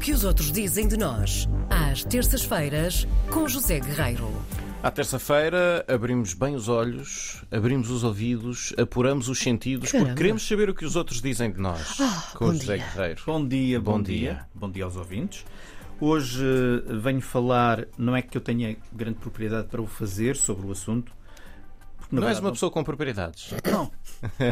[0.00, 4.30] que os outros dizem de nós, às terças-feiras, com José Guerreiro.
[4.82, 10.08] À terça-feira abrimos bem os olhos, abrimos os ouvidos, apuramos os sentidos, Caramba.
[10.10, 11.98] porque queremos saber o que os outros dizem de nós.
[12.34, 12.86] com bom o José dia.
[12.86, 13.22] Guerreiro.
[13.26, 14.16] Bom dia, bom, Bom dia.
[14.18, 14.46] dia.
[14.54, 15.44] Bom dia aos ouvintes.
[16.00, 20.66] Hoje eh, venho falar, não é que eu tenha grande propriedade para o fazer sobre
[20.66, 21.12] o assunto.
[22.10, 23.50] Não és verdade, uma pessoa com propriedades.
[23.70, 23.90] Não.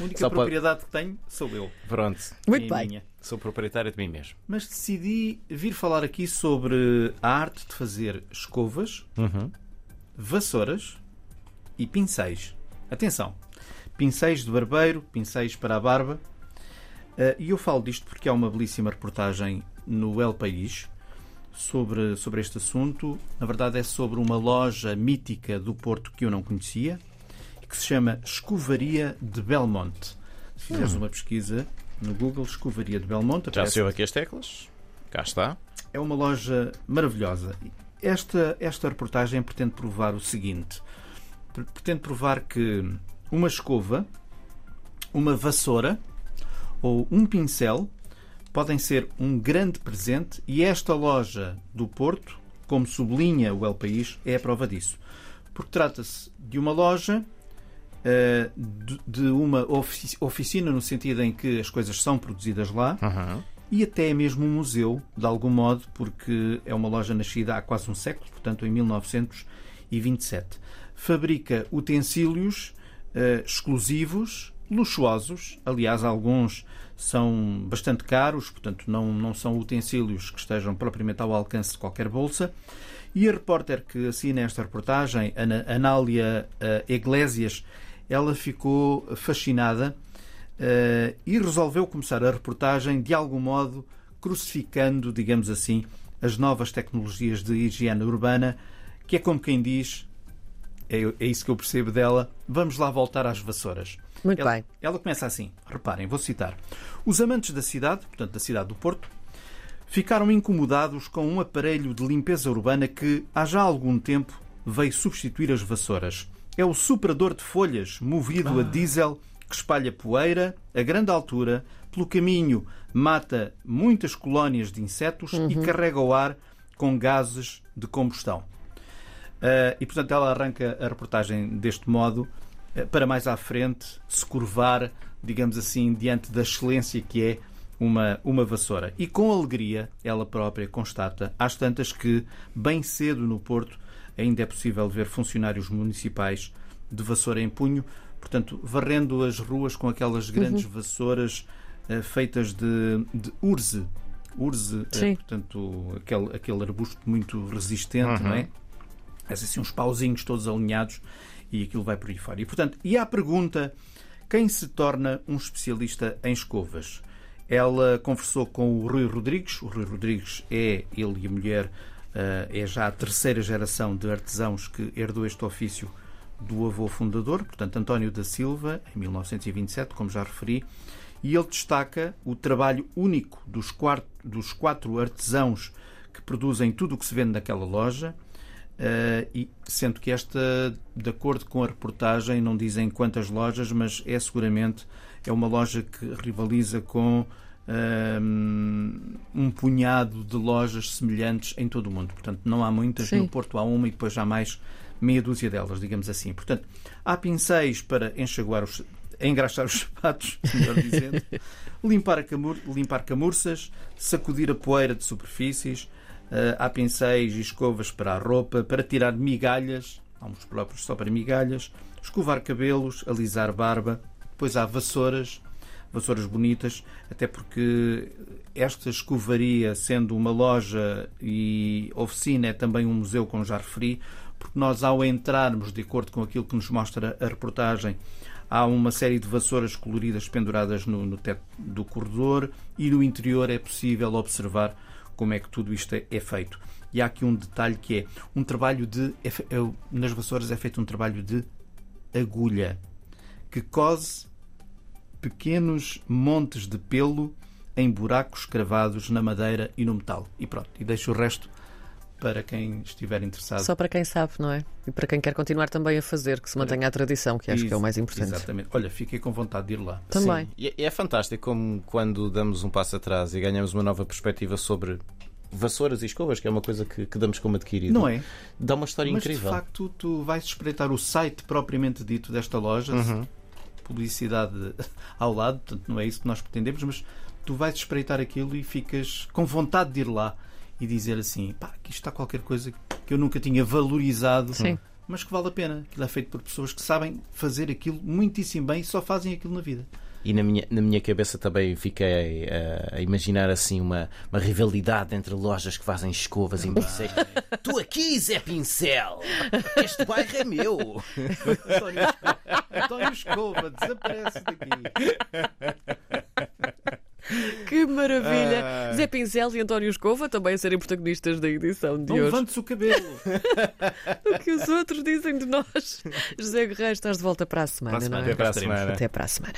[0.00, 1.70] A única Só pode- propriedade que tenho sou eu.
[1.88, 2.88] Pronto, Muito É bem.
[2.88, 3.04] minha.
[3.20, 4.34] sou proprietário de mim mesmo.
[4.48, 9.50] Mas decidi vir falar aqui sobre a arte de fazer escovas, Uhum.
[10.16, 10.96] vassouras
[11.78, 12.56] e pincéis.
[12.90, 13.34] Atenção,
[13.96, 16.18] pincéis de barbeiro, pincéis para a barba.
[17.18, 20.88] Eh, E eu falo disto porque há uma belíssima reportagem no El País
[21.54, 23.18] sobre, sobre este assunto.
[23.38, 26.98] Na verdade, é sobre uma loja mítica do Porto que eu não conhecia,
[27.68, 30.16] que se chama Escovaria de Belmonte.
[30.56, 31.66] Se fizeres uma pesquisa
[32.02, 34.68] no Google, Escovaria de Belmonte, Já aparece saiu aqui as teclas?
[35.10, 35.56] Cá está.
[35.92, 37.54] é uma loja maravilhosa.
[38.02, 40.82] Esta, esta reportagem pretende provar o seguinte:
[41.52, 42.84] Pre- pretende provar que
[43.30, 44.06] uma escova,
[45.12, 45.98] uma vassoura
[46.82, 47.88] ou um pincel
[48.52, 54.18] podem ser um grande presente e esta loja do Porto, como sublinha o El País,
[54.24, 54.98] é a prova disso.
[55.54, 57.24] Porque trata-se de uma loja
[58.04, 58.50] eh,
[59.06, 63.42] de uma ofici- oficina no sentido em que as coisas são produzidas lá Uhum.
[63.70, 67.90] e até mesmo um museu, de algum modo, porque é uma loja nascida há quase
[67.90, 70.58] um século, portanto em 1927.
[70.94, 72.72] Fabrica utensílios
[73.14, 76.64] eh, exclusivos, luxuosos, aliás, alguns
[76.96, 82.08] são bastante caros, portanto não, não são utensílios que estejam propriamente ao alcance de qualquer
[82.08, 82.52] bolsa.
[83.14, 87.64] E a repórter que assina esta reportagem, Ana- Anália eh, Iglesias,
[88.08, 89.96] ela ficou fascinada
[90.58, 93.84] eh, e resolveu começar a reportagem de algum modo
[94.20, 95.84] crucificando, digamos assim,
[96.22, 98.56] as novas tecnologias de higiene urbana,
[99.06, 100.06] que é como quem diz,
[100.90, 103.96] é, é isso que eu percebo dela, vamos lá voltar às vassouras.
[104.24, 104.64] Muito ela, bem.
[104.82, 106.56] ela começa assim, reparem, vou citar.
[107.06, 109.08] Os amantes da cidade, portanto da cidade do Porto,
[109.86, 115.52] ficaram incomodados com um aparelho de limpeza urbana que há já algum tempo veio substituir
[115.52, 116.28] as vassouras.
[116.56, 119.18] É o superador de folhas, movido a diesel,
[119.48, 126.00] que espalha poeira a grande altura, pelo caminho mata muitas colónias de insetos e carrega
[126.00, 126.36] o ar
[126.76, 128.44] com gases de combustão.
[129.40, 132.28] Uh, e portanto ela arranca a reportagem deste modo
[132.76, 134.92] uh, para mais à frente se curvar,
[135.24, 137.38] digamos assim, diante da excelência que é
[137.78, 138.92] uma, uma vassoura.
[138.98, 142.22] E com alegria ela própria constata, às tantas que,
[142.54, 143.78] bem cedo no Porto,
[144.16, 146.52] ainda é possível ver funcionários municipais
[146.92, 147.82] de vassoura em punho,
[148.20, 151.48] portanto, varrendo as ruas com aquelas grandes vassouras
[151.88, 153.86] uh, feitas de, de urze.
[154.36, 155.14] Urze, Sim.
[155.16, 158.48] portanto, aquele, aquele arbusto muito resistente, não é?
[159.30, 161.00] Faz assim uns pauzinhos todos alinhados
[161.52, 162.40] e aquilo vai por aí fora.
[162.40, 163.72] E, portanto, e à pergunta:
[164.28, 167.00] quem se torna um especialista em escovas?
[167.48, 169.62] Ela conversou com o Rui Rodrigues.
[169.62, 171.70] O Rui Rodrigues é, ele e a mulher,
[172.12, 175.88] eh, é já a terceira geração de artesãos que herdou este ofício
[176.40, 180.64] do avô fundador, portanto, António da Silva, em 1927, como já referi.
[181.22, 185.72] E ele destaca o trabalho único dos quatro, dos quatro artesãos
[186.12, 188.14] que produzem tudo o que se vende naquela loja.
[188.80, 194.02] Uh, e sendo que esta, de acordo com a reportagem, não dizem quantas lojas, mas
[194.06, 194.86] é seguramente
[195.26, 197.26] é uma loja que rivaliza com
[197.68, 202.14] um, um punhado de lojas semelhantes em todo o mundo.
[202.14, 203.08] Portanto, não há muitas.
[203.08, 203.18] Sim.
[203.18, 204.60] No Porto há uma e depois há mais
[205.00, 206.32] meia dúzia delas, digamos assim.
[206.32, 206.66] Portanto,
[207.04, 208.82] há pincéis para enxaguar os,
[209.20, 211.22] engraxar os sapatos, melhor dizendo,
[211.84, 215.88] limpar, camur, limpar camurças, sacudir a poeira de superfícies.
[216.30, 220.94] Uh, há pincéis e escovas para a roupa, para tirar migalhas, há uns próprios só
[220.94, 224.00] para migalhas, escovar cabelos, alisar barba.
[224.30, 225.42] Depois há vassouras,
[225.92, 228.08] vassouras bonitas, até porque
[228.54, 234.00] esta escovaria, sendo uma loja e oficina, é também um museu, como já referi,
[234.38, 237.96] porque nós, ao entrarmos, de acordo com aquilo que nos mostra a reportagem,
[238.48, 243.50] há uma série de vassouras coloridas penduradas no, no teto do corredor e no interior
[243.50, 244.74] é possível observar
[245.20, 246.58] como é que tudo isto é, é feito.
[246.94, 249.14] E há aqui um detalhe que é um trabalho de.
[249.22, 251.44] é é- nas vassouras é feito um trabalho de
[252.14, 252.78] agulha
[253.50, 254.26] que cose
[255.20, 257.34] pequenos montes de pelo
[257.76, 260.26] em buracos cravados na madeira e no metal.
[260.38, 261.50] E pronto, e deixa o resto
[262.20, 263.60] para quem estiver interessado.
[263.64, 264.62] Só para quem sabe, não é?
[264.86, 267.66] E para quem quer continuar também a fazer, que se mantenha a tradição, que acho
[267.66, 268.34] que é o mais importante.
[268.34, 268.68] Exatamente.
[268.72, 270.00] Olha, fiquei com vontade de ir lá.
[270.10, 270.44] Também.
[270.46, 270.52] Sim.
[270.58, 274.98] E é fantástico como quando damos um passo atrás e ganhamos uma nova perspectiva sobre
[275.50, 277.92] vassouras e escovas, que é uma coisa que, que damos como adquirido.
[277.94, 278.22] Não é?
[278.58, 279.50] Dá uma história Mas incrível.
[279.50, 283.26] de facto, tu vais espreitar o site propriamente dito desta loja, Uhum.
[283.82, 284.74] publicidade
[285.18, 287.04] ao lado, portanto, não é isso que nós pretendemos, mas
[287.44, 290.36] tu vais espreitar aquilo e ficas com vontade de ir lá
[290.80, 292.72] e dizer assim: pá, aqui está qualquer coisa
[293.06, 294.54] que eu nunca tinha valorizado.
[294.54, 294.78] Sim.
[295.06, 295.84] Mas que vale a pena.
[295.90, 299.54] Aquilo é feito por pessoas que sabem fazer aquilo muitíssimo bem e só fazem aquilo
[299.54, 299.84] na vida.
[300.22, 305.14] E na minha, na minha cabeça também fiquei eh, a imaginar assim uma, uma rivalidade
[305.14, 307.10] entre lojas que fazem escovas em pincéis.
[307.62, 309.20] tu aqui, Zé Pincel!
[309.82, 311.02] Este bairro é meu!
[311.66, 312.38] António Escova,
[312.70, 315.98] António Escova desaparece daqui.
[317.70, 318.64] Que maravilha!
[318.90, 318.92] Ah.
[318.94, 322.24] Zé Pincel e António Escova também a serem protagonistas da edição de Não hoje.
[322.24, 323.06] levantes o cabelo.
[324.26, 326.02] O que os outros dizem de nós.
[326.38, 328.28] José Guerreiro, estás de volta para a semana, Para a não semana.
[328.28, 328.32] é?
[328.32, 328.92] Até para a semana.
[328.92, 329.54] Até para a semana.